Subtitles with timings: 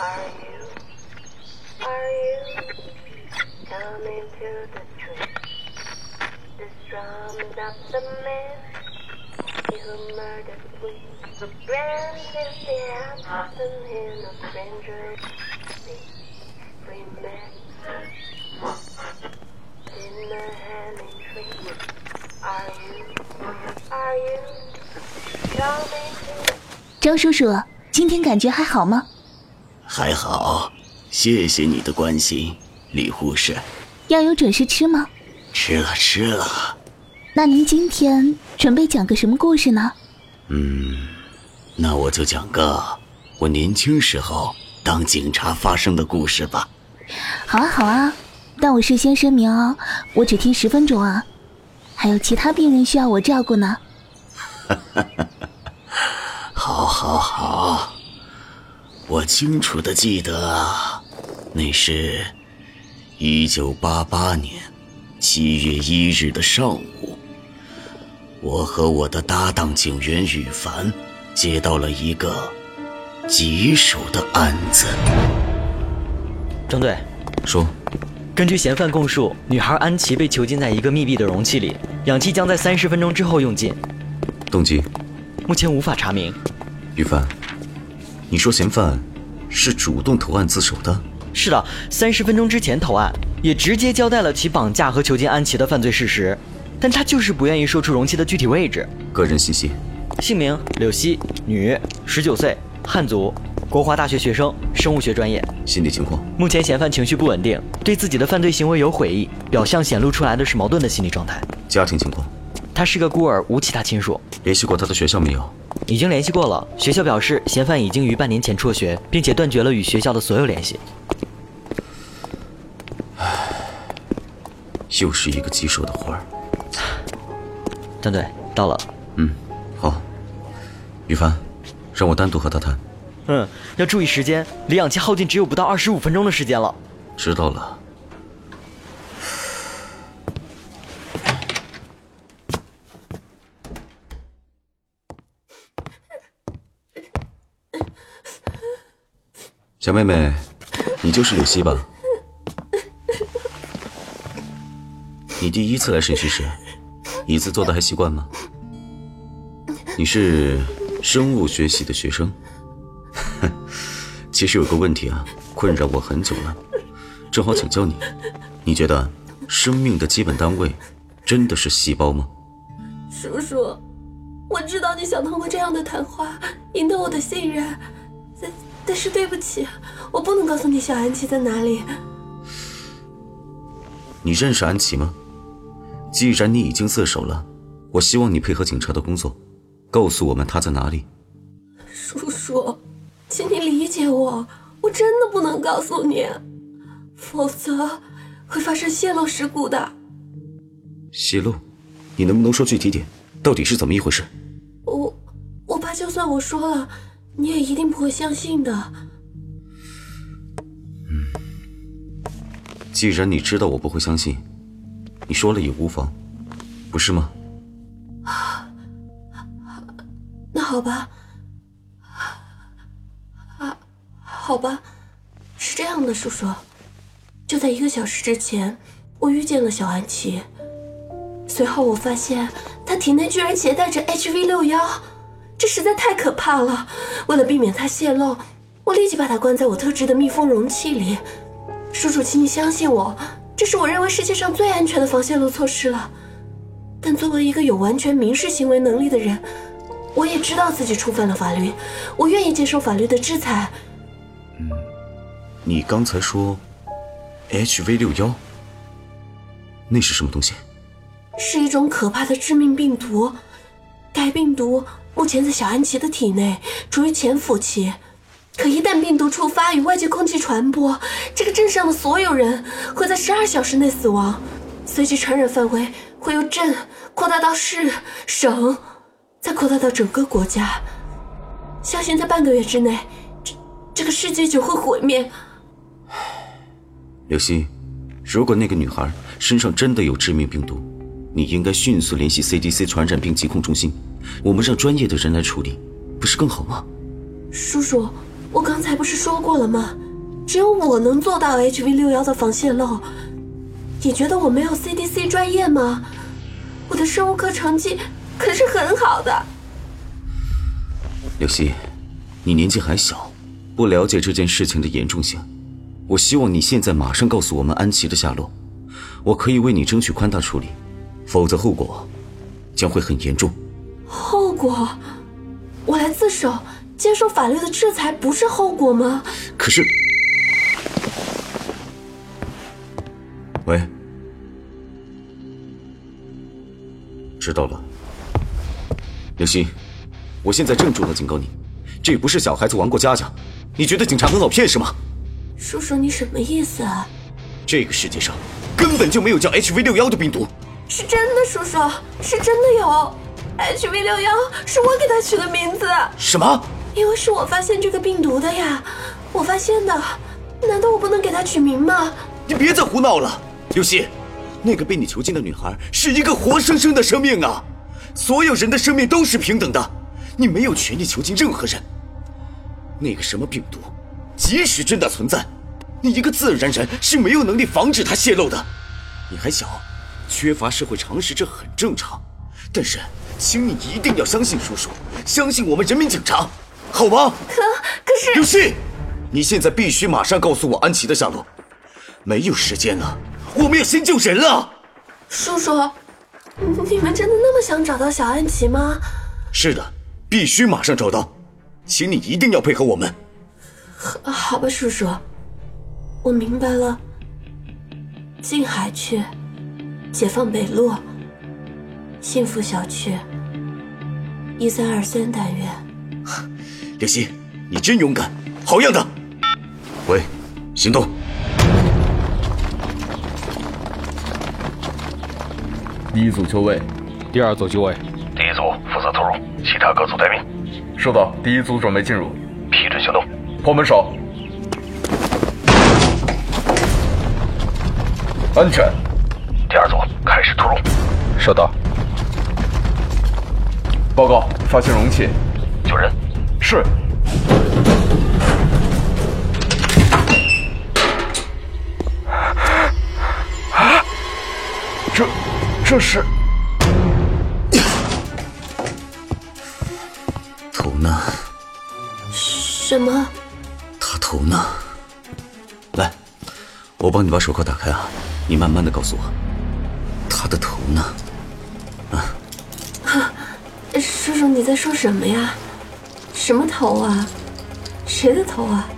[0.00, 0.62] Are you?
[1.84, 2.38] Are you
[3.66, 5.26] coming to the tree?
[6.56, 8.58] This drummed up the man
[9.72, 9.82] you
[10.14, 10.90] murdered we.
[11.66, 12.78] Grand is the
[13.26, 15.18] absent in a stranger's
[15.82, 16.06] sea.
[16.86, 17.52] We met
[19.98, 20.44] in the
[21.34, 21.66] dream
[22.44, 23.02] Are you?
[23.90, 24.38] Are you
[25.56, 26.54] coming to?
[27.00, 29.08] 张叔叔，今天感觉还好吗？
[29.90, 30.70] 还好，
[31.10, 32.54] 谢谢你的关心，
[32.92, 33.56] 李护士。
[34.08, 35.06] 药有准时吃吗？
[35.54, 36.76] 吃了吃了。
[37.32, 39.90] 那您今天准备讲个什么故事呢？
[40.48, 41.08] 嗯，
[41.74, 42.84] 那我就讲个
[43.38, 46.68] 我年轻时候当警察发生的故事吧。
[47.46, 48.12] 好啊好啊，
[48.60, 49.74] 但我事先声明哦，
[50.12, 51.24] 我只听十分钟啊，
[51.96, 53.74] 还有其他病人需要我照顾呢。
[56.52, 57.92] 好，好，好，
[59.10, 60.62] 我清楚的记得，
[61.54, 62.20] 那是
[63.16, 64.56] 一九八八年
[65.18, 67.16] 七月一日的上午，
[68.42, 70.92] 我和我的搭档警员羽凡
[71.34, 72.52] 接到了一个
[73.26, 74.86] 棘手的案子。
[76.68, 76.94] 张队，
[77.46, 77.66] 说，
[78.34, 83.74] 根据嫌犯供述，女孩安琪被囚禁在一个密闭的容器里，氧气将在三十分钟之后用尽，
[84.50, 84.82] 动机，
[85.46, 86.30] 目前无法查明。
[86.94, 87.26] 于凡，
[88.30, 88.98] 你说嫌犯
[89.48, 91.00] 是主动投案自首的？
[91.32, 93.10] 是的，三十分钟之前投案，
[93.42, 96.36] 也直接交代了其绑架和囚禁安琪的犯罪事实，
[96.78, 98.86] 但他就是不愿意说出容器的具体位置。
[99.14, 99.70] 个人信息，
[100.20, 103.32] 姓名柳溪，女，十九岁，汉族，
[103.70, 105.42] 国华大学学生，生物学专业。
[105.64, 111.40] 心理情况，目前嫌犯情绪不稳定，对自己的犯罪行为有悔意，表象显露出来的是矛盾的心理状态。
[111.66, 112.26] 家庭情况，
[112.74, 114.20] 他是个孤儿，无其他亲属。
[114.44, 115.50] 联系过他的学校没有？
[115.86, 120.78] 已经联系过了，学校表示嫌犯已经于半年前辍学，并且断绝了与学校的所有联系。
[123.16, 123.48] 唉
[125.00, 126.20] 又是一个棘手的活儿。
[128.00, 128.24] 张队
[128.54, 128.78] 到了，
[129.16, 129.30] 嗯，
[129.78, 130.00] 好。
[131.06, 131.34] 于凡，
[131.94, 132.78] 让我单独和他谈。
[133.28, 136.74] 嗯，要注意时间，离氧气耗尽只有不到二十五分钟的时间了。
[137.16, 137.77] 知道了。
[149.88, 150.30] 小妹妹，
[151.00, 151.74] 你就是柳溪吧？
[155.40, 156.44] 你第一次来审讯室，
[157.26, 158.28] 椅子坐的还习惯吗？
[159.96, 160.60] 你是
[161.02, 162.30] 生物学系的学生？
[164.30, 166.54] 其实有个问题啊，困扰我很久了，
[167.30, 167.96] 正好请教你。
[168.64, 169.10] 你觉得
[169.48, 170.70] 生命的基本单位
[171.24, 172.28] 真的是细胞吗？
[173.10, 173.74] 叔叔，
[174.50, 176.38] 我知道你想通过这样的谈话
[176.74, 177.74] 赢得我的信任，
[178.88, 179.68] 但但是对不起，
[180.10, 181.82] 我不能告诉你小安琪在哪里。
[184.22, 185.12] 你认识安琪吗？
[186.10, 187.44] 既然你已经自首了，
[187.92, 189.36] 我希望你配合警察的工作，
[189.90, 191.04] 告诉我们她在哪里。
[191.92, 192.78] 叔叔，
[193.28, 194.46] 请你理解我，
[194.80, 196.26] 我真的不能告诉你，
[197.14, 198.00] 否则
[198.46, 199.92] 会发生泄露事故的。
[201.12, 201.54] 泄露？
[202.16, 203.04] 你能不能说具体点？
[203.42, 204.24] 到底是怎么一回事？
[204.86, 205.14] 我
[205.66, 206.88] 我怕，就算我说了，
[207.38, 208.92] 你也一定不会相信的。
[211.08, 211.24] 嗯，
[212.92, 214.36] 既然你知道我不会相信，
[215.28, 216.12] 你说了也无妨，
[216.90, 217.30] 不是吗？
[218.24, 218.68] 啊，
[220.52, 221.08] 那好吧。
[223.58, 223.78] 啊，
[224.20, 224.82] 好吧，
[225.56, 226.46] 是这样的，叔叔，
[227.46, 228.76] 就在一个小时之前，
[229.20, 230.42] 我遇见了小安琪。
[231.46, 232.48] 随后我发现
[232.84, 234.78] 她体内居然携带着 HV 六幺，
[235.58, 236.86] 这实在太可怕了。
[237.26, 238.36] 为了避免它泄露，
[238.84, 241.18] 我立即把它关在我特制的密封容器里。
[241.92, 243.16] 叔叔，请你相信我，
[243.56, 246.10] 这是我认为世界上最安全的防泄露措施了。
[247.00, 249.36] 但作为一个有完全民事行为能力的人，
[250.14, 251.72] 我也知道自己触犯了法律，
[252.16, 253.68] 我愿意接受法律的制裁。
[254.58, 254.68] 嗯，
[255.64, 256.56] 你刚才说
[257.50, 258.32] HV 六幺，
[259.88, 260.54] 那是什么东西？
[261.38, 263.32] 是一种可怕的致命病毒，
[264.12, 264.84] 该病毒
[265.18, 267.92] 目前在小安琪的体内，处于潜伏期。
[268.56, 270.96] 可一旦病毒触发与外界空气传播，
[271.34, 274.40] 这个镇上的所有人会在十二小时内死亡，
[274.86, 275.88] 随即传染范围
[276.20, 276.72] 会由镇
[277.14, 277.90] 扩大到市、
[278.28, 278.78] 省，
[279.40, 280.80] 再扩大到整个国家。
[281.82, 282.96] 相信在半个月之内，
[283.42, 283.54] 这
[283.92, 285.28] 这个世界就会毁灭。
[287.26, 287.66] 刘希，
[288.24, 289.10] 如果那个女孩
[289.40, 290.80] 身上真的有致命病毒，
[291.38, 293.92] 你应该迅速联系 CDC 传染病疾控中心，
[294.42, 295.78] 我们让专业的人来处理，
[296.18, 296.84] 不是更好吗？
[297.52, 298.08] 叔叔，
[298.50, 299.94] 我刚才不是说过了吗？
[300.48, 303.00] 只有我能做到 HV 六幺的防泄漏。
[304.02, 306.02] 你觉得我没有 CDC 专业吗？
[306.88, 307.96] 我的生物课成绩
[308.36, 309.46] 可是很好的。
[311.38, 311.70] 刘希，
[312.42, 313.30] 你年纪还小，
[313.76, 315.38] 不了解这件事情的严重性。
[316.08, 318.50] 我希望你现在马上告诉我们安琪的下落，
[319.22, 320.66] 我可以为你争取宽大处理，
[321.28, 322.08] 否则后果
[322.74, 323.52] 将会很严重。
[324.06, 324.88] 后果？
[325.84, 326.58] 我来自首，
[326.96, 329.22] 接受法律的制裁，不是后果吗？
[329.58, 329.84] 可是，
[333.66, 333.78] 喂，
[337.38, 337.78] 知道了，
[339.36, 339.66] 刘鑫，
[340.42, 341.46] 我现在郑重的警告你，
[342.02, 343.30] 这不是小孩子玩过家家，
[343.76, 344.94] 你觉得警察很好骗是吗？
[345.58, 347.06] 叔叔，你什么意思啊？
[347.66, 348.34] 这个世界上
[348.74, 350.46] 根本就没有叫 HV 六幺的病毒。
[350.88, 351.78] 是真的，叔叔，
[352.22, 353.14] 是真的有
[353.58, 354.32] HV 六幺，
[354.64, 355.86] 是我给他取的名字。
[356.16, 356.64] 什么？
[356.94, 358.82] 因为是我发现这个病毒的呀，
[359.30, 360.02] 我发现的。
[360.66, 362.10] 难道我不能给他取名吗？
[362.46, 363.38] 你别再胡闹了，
[363.74, 364.08] 刘希，
[364.62, 367.62] 那个被你囚禁的女孩是一个活生生的生命啊！
[368.14, 369.90] 所有人的生命都是平等的，
[370.38, 371.80] 你没有权利囚禁任何人。
[372.98, 373.78] 那个什么病毒，
[374.36, 375.44] 即使真的存在，
[376.00, 378.64] 你一个自然人是没有能力防止它泄露的。
[379.30, 379.68] 你还小，
[380.28, 382.20] 缺乏社会常识，这很正常。
[382.72, 383.00] 但是，
[383.38, 384.90] 请你一定要相信叔叔，
[385.24, 386.46] 相信我们人民警察，
[386.92, 387.32] 好吗？
[387.48, 387.62] 可
[388.04, 388.74] 可是，刘信，
[389.30, 391.46] 你现在必须马上告诉我安琪的下落，
[392.24, 393.16] 没有时间了，
[393.54, 394.70] 我们要先救人了。
[395.28, 395.72] 叔叔，
[396.88, 398.98] 你们真的那么想找到小安琪吗？
[399.52, 399.92] 是的，
[400.28, 401.32] 必须马上找到，
[401.86, 403.14] 请你一定要配合我们。
[404.22, 405.08] 好吧，叔叔，
[406.22, 406.98] 我明白了。
[408.40, 409.22] 静海区，
[410.10, 410.92] 解放北路，
[412.20, 413.12] 幸福小区，
[414.58, 415.68] 一三二三单元。
[416.98, 417.28] 刘希，
[417.70, 418.30] 你真勇敢，
[418.64, 419.06] 好样的！
[420.08, 420.22] 喂，
[420.74, 421.06] 行动！
[426.12, 426.80] 第一组就位，
[427.32, 427.94] 第二组就位，
[428.34, 428.62] 第一组
[428.92, 430.98] 负责突入，其他各组待命。
[430.98, 432.30] 收到，第一组准备进入，
[432.70, 433.24] 批准行动。
[433.62, 434.12] 破门手，
[438.56, 438.90] 安全。
[439.68, 440.76] 第二组开始突入。
[441.38, 441.70] 收到。
[444.16, 445.28] 报告，发现容器。
[445.84, 446.10] 救人。
[446.58, 446.82] 是。
[453.70, 454.02] 啊！
[455.14, 455.26] 这，
[455.84, 456.24] 这是
[460.72, 461.20] 头呢？
[462.32, 463.26] 什么？
[464.00, 464.64] 他头呢？
[465.92, 466.10] 来，
[466.96, 468.08] 我帮你把手铐打开啊！
[468.46, 469.22] 你慢慢的告诉我，
[470.28, 471.04] 他的头呢？
[473.04, 473.32] 啊！
[474.00, 475.54] 叔叔，你在说什么呀？
[476.34, 477.26] 什么头啊？
[478.06, 478.88] 谁的头啊？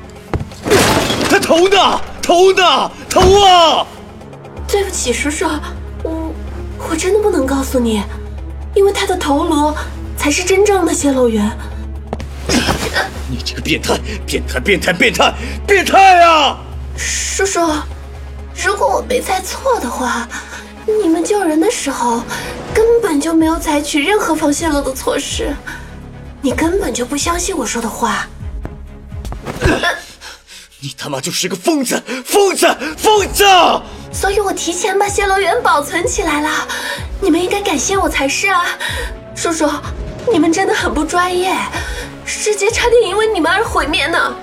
[1.31, 2.01] 他头呢？
[2.23, 2.91] 头呢？
[3.09, 3.87] 头啊！
[4.69, 5.47] 对不起，叔叔，
[6.03, 6.33] 我
[6.91, 8.03] 我真的不能告诉你，
[8.75, 9.75] 因为他的头颅
[10.17, 11.51] 才是真正的泄露源。
[13.29, 13.99] 你这个变态！
[14.27, 14.61] 变态！
[14.61, 14.93] 变态！
[14.93, 15.35] 变态！
[15.67, 16.59] 变态啊！
[16.97, 17.61] 叔叔，
[18.55, 20.29] 如果我没猜错的话，
[20.87, 22.23] 你们救人的时候
[22.75, 25.55] 根本就没有采取任何防泄漏的措施，
[26.41, 28.27] 你根本就不相信我说的话。
[30.81, 32.03] 你他妈就是个疯子！
[32.25, 32.67] 疯子！
[32.97, 33.45] 疯子！
[34.13, 36.67] 所以我提前把泄漏源保存起来了，
[37.21, 38.65] 你们应该感谢我才是啊！
[39.37, 39.71] 叔叔，
[40.33, 41.55] 你们真的很不专业，
[42.25, 44.35] 世界差点因为你们而毁灭呢。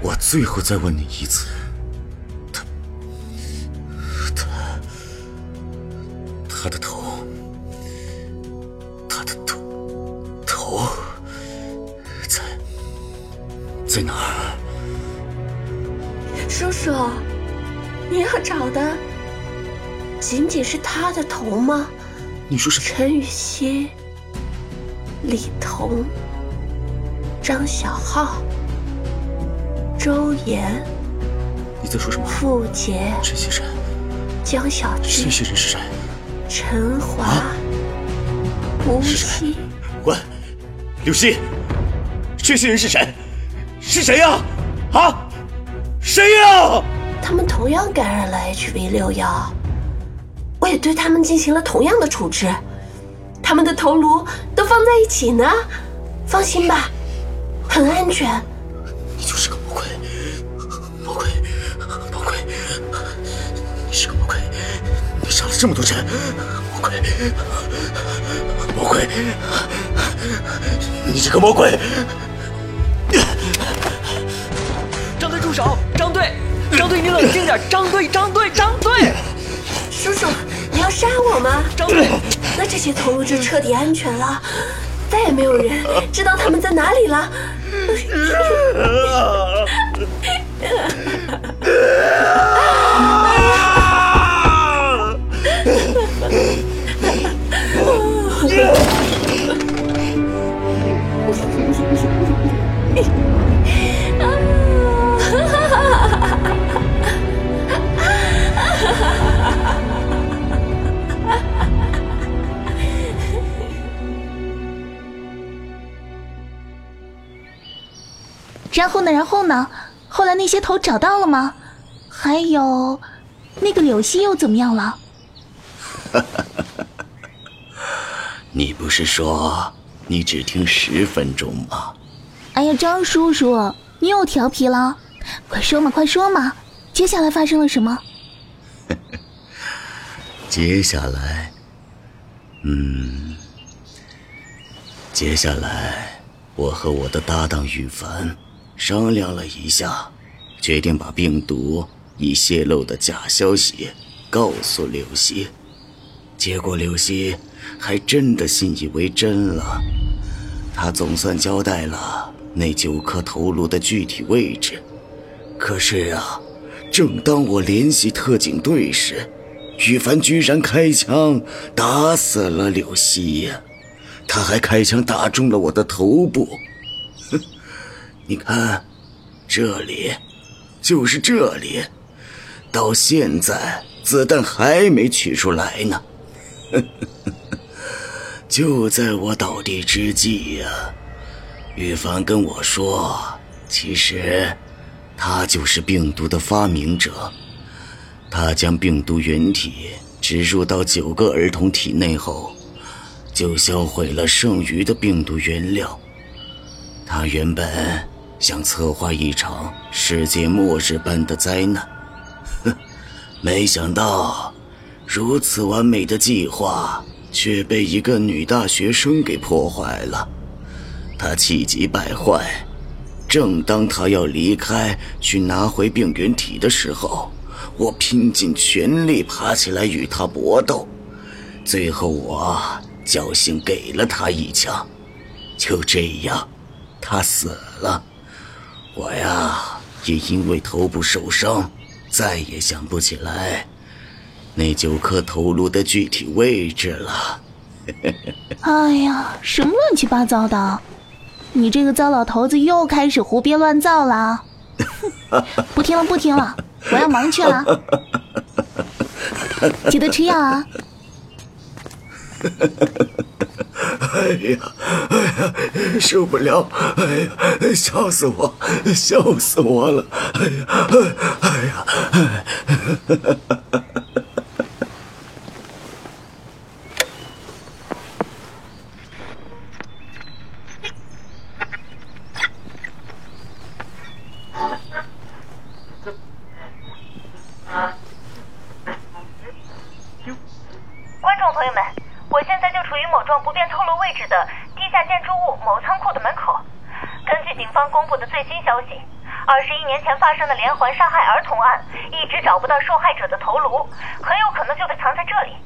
[0.00, 1.46] 我最后再问你一次，
[13.92, 14.56] 在哪儿？
[16.48, 16.90] 叔叔，
[18.10, 18.96] 你要找的
[20.18, 21.86] 仅仅是他的头吗？
[22.48, 23.90] 你说什么陈雨欣、
[25.24, 26.06] 李彤、
[27.42, 28.42] 张小浩、
[29.98, 30.82] 周岩、
[31.82, 32.24] 你在说什么？
[32.24, 33.70] 傅杰、这些人，
[34.42, 35.78] 江小这、些人是谁？
[36.48, 37.52] 陈华、啊
[38.88, 39.56] 吴是谁曦。
[40.04, 40.16] 喂，
[41.04, 41.36] 刘希，
[42.38, 43.06] 这些人是谁？
[43.82, 44.40] 是谁呀？
[44.92, 45.28] 啊？
[46.00, 46.82] 谁呀？
[47.20, 49.52] 他们同样感染了 HV 六幺，
[50.60, 52.48] 我也对他们进行了同样的处置，
[53.42, 55.44] 他们的头颅都放在一起呢，
[56.26, 56.88] 放心吧，
[57.68, 58.40] 很安全。
[59.18, 59.84] 你就是个魔鬼，
[61.04, 61.26] 魔鬼，
[62.10, 62.34] 魔鬼！
[63.88, 64.36] 你是个魔鬼，
[65.22, 66.04] 你杀了这么多人，
[66.72, 67.02] 魔鬼，
[68.76, 69.08] 魔鬼！
[71.06, 71.78] 你这个魔鬼！
[75.52, 75.76] 住手！
[75.98, 76.32] 张队，
[76.78, 77.60] 张队，你冷静点！
[77.68, 79.12] 张队，张队，张队！
[79.90, 80.26] 叔叔，
[80.72, 81.62] 你要杀我吗？
[81.76, 82.08] 张队，
[82.56, 84.40] 那这些投入就彻底安全了，
[85.10, 85.70] 再也没有人
[86.10, 87.30] 知道他们在哪里了。
[120.52, 121.54] 些头找到了吗？
[122.10, 123.00] 还有，
[123.58, 124.98] 那个柳溪又怎么样了？
[128.52, 129.72] 你不是说
[130.06, 131.94] 你只听十分钟吗？
[132.52, 134.94] 哎呀，张叔叔，你又调皮了，
[135.48, 136.54] 快说嘛，快说嘛，
[136.92, 137.98] 接下来发生了什么？
[140.50, 141.50] 接下来，
[142.64, 143.34] 嗯，
[145.14, 146.20] 接下来
[146.56, 148.36] 我和我的搭档羽凡
[148.76, 150.10] 商量了一下，
[150.62, 151.84] 决定把病毒
[152.16, 153.88] 已泄露的假消息
[154.30, 155.48] 告诉柳溪。
[156.38, 157.36] 结果柳溪
[157.80, 159.80] 还真的信以为真了，
[160.72, 164.80] 他总算交代了那九颗头颅的具体位置。
[165.58, 166.40] 可是啊，
[166.92, 169.28] 正当我联系特警队时，
[169.88, 171.40] 羽凡居然开枪
[171.74, 173.60] 打死了柳溪呀！
[174.28, 176.48] 他还开枪打中了我的头部。
[177.32, 177.40] 哼，
[178.26, 178.84] 你看，
[179.46, 180.12] 这里，
[180.82, 181.84] 就是这里，
[182.72, 186.02] 到现在子弹还没取出来呢。
[188.48, 190.66] 就在我倒地之际呀，
[191.76, 193.18] 玉凡跟我说，
[193.68, 194.54] 其实
[195.16, 197.32] 他就是病毒的发明者。
[198.30, 202.54] 他将病毒原体植入到九个儿童体内后，
[203.32, 205.98] 就销毁了剩余的病毒原料。
[207.06, 208.08] 他原本
[208.42, 211.88] 想策划一场世界末日般的灾难，
[212.64, 212.74] 哼，
[213.40, 214.52] 没想到。
[215.06, 220.28] 如此完美的计划却被一个女大学生给破坏了，
[221.16, 222.66] 她气急败坏。
[223.28, 227.30] 正当她要离开去拿回病原体的时候，
[227.76, 230.88] 我拼尽全力爬起来与她搏斗，
[231.64, 232.60] 最后我
[233.06, 234.84] 侥幸给了她一枪，
[235.56, 236.48] 就这样，
[237.00, 238.02] 她死了。
[238.94, 241.70] 我呀，也因为头部受伤，
[242.10, 243.66] 再也想不起来。
[244.54, 247.40] 那九颗头颅的具体位置了。
[248.60, 250.80] 哎呀，什么乱七八糟的！
[251.54, 254.42] 你这个糟老头子又开始胡编乱造了。
[255.74, 256.56] 不听了，不听了，
[256.90, 257.64] 我要忙去了。
[259.90, 260.64] 记得吃药啊！
[264.12, 264.58] 哎呀，
[265.08, 265.54] 哎呀，
[266.00, 266.68] 受不了！
[266.96, 267.30] 哎呀，
[267.74, 268.54] 笑死我，
[268.94, 270.04] 笑死我了！
[270.34, 270.66] 哎呀，
[271.40, 271.84] 哎呀！
[294.26, 296.58] 的地下建筑物某仓库的门口。
[297.26, 299.00] 根据警方公布的最新消息
[299.46, 303.88] 二十一年前发生的连环杀害儿童案，一直找不到受害者的头颅，
[304.22, 305.56] 很有可能就被藏在这里。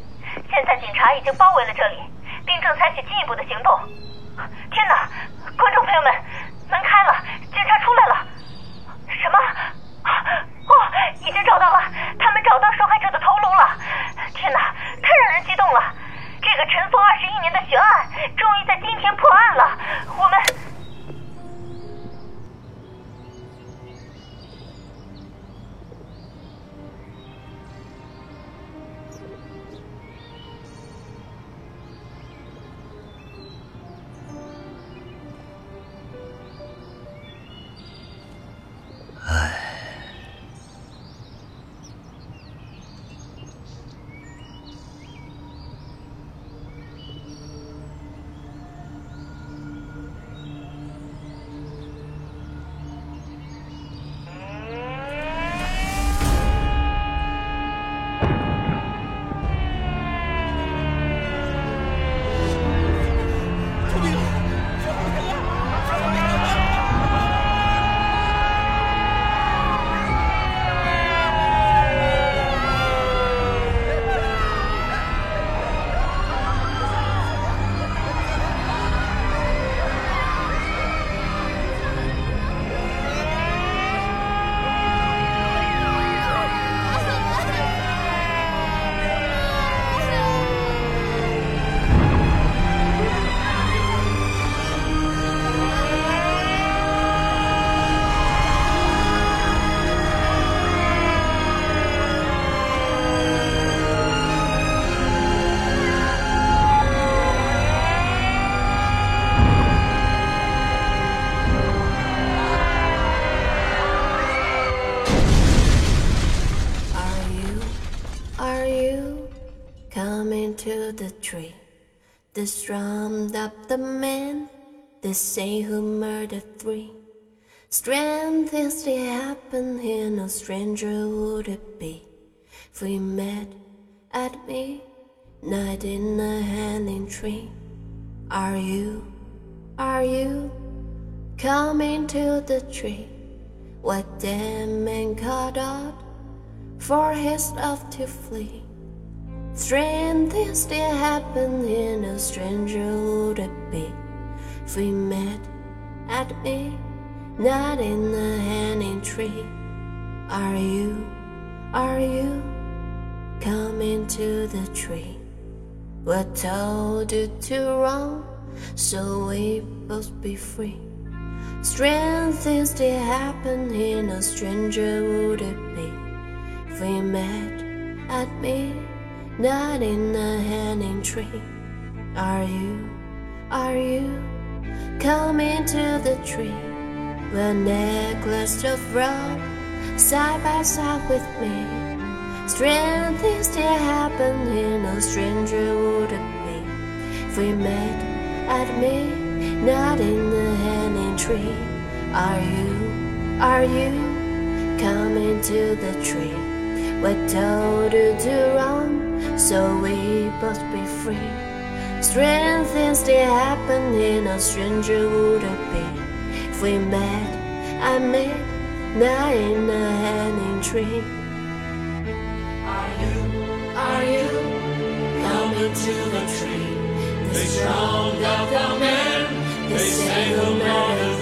[0.50, 2.02] 现在警察已经包围了这里，
[2.44, 3.78] 并正采取进一步的行动。
[120.33, 121.54] Into the tree.
[122.35, 124.49] They strummed up the man,
[125.00, 126.92] they say who murdered three.
[127.71, 132.02] Strange things did happen here, no stranger would it be.
[132.73, 133.49] If we met
[134.12, 134.83] at me,
[135.42, 137.50] night in a hanging tree.
[138.30, 139.06] Are you,
[139.78, 140.50] are you
[141.38, 143.09] coming to the tree?
[143.83, 145.95] What that man caught out
[146.78, 148.65] for his love to flee.
[149.56, 153.90] Strange things did happen here, no stranger would it be.
[154.66, 155.40] If we met
[156.10, 159.46] at midnight in a hanging tree.
[160.28, 161.06] Are you,
[161.72, 162.42] are you
[163.40, 165.16] coming to the tree?
[166.04, 168.25] What told you to run,
[168.75, 170.78] so we both be free.
[171.62, 175.90] Strange things did happen here, no stranger would it be.
[176.68, 177.62] If we met
[178.10, 178.95] at midnight
[179.82, 181.42] in a hanging tree.
[182.16, 182.88] Are you,
[183.50, 184.08] are you
[184.98, 186.54] coming to the tree?
[187.34, 189.40] A necklace of rope,
[189.98, 192.49] side by side with me.
[192.49, 194.46] Strange things did happen
[194.82, 196.58] no stranger would it be.
[197.26, 198.02] If we met
[198.49, 199.10] at me,
[199.60, 201.54] not in the hanging tree.
[202.14, 203.92] Are you, are you
[204.78, 206.32] coming to the tree?
[207.02, 209.05] What told to run,
[209.36, 211.30] so we both be free.
[212.00, 215.86] Strange things did happen in a stranger would it be.
[216.50, 217.30] If we met
[217.80, 221.02] at midnight in a hanging tree.
[222.75, 223.17] Are you,
[223.86, 224.28] are you
[225.26, 226.76] coming to the tree?
[227.32, 231.15] They strung up the man, they say who three.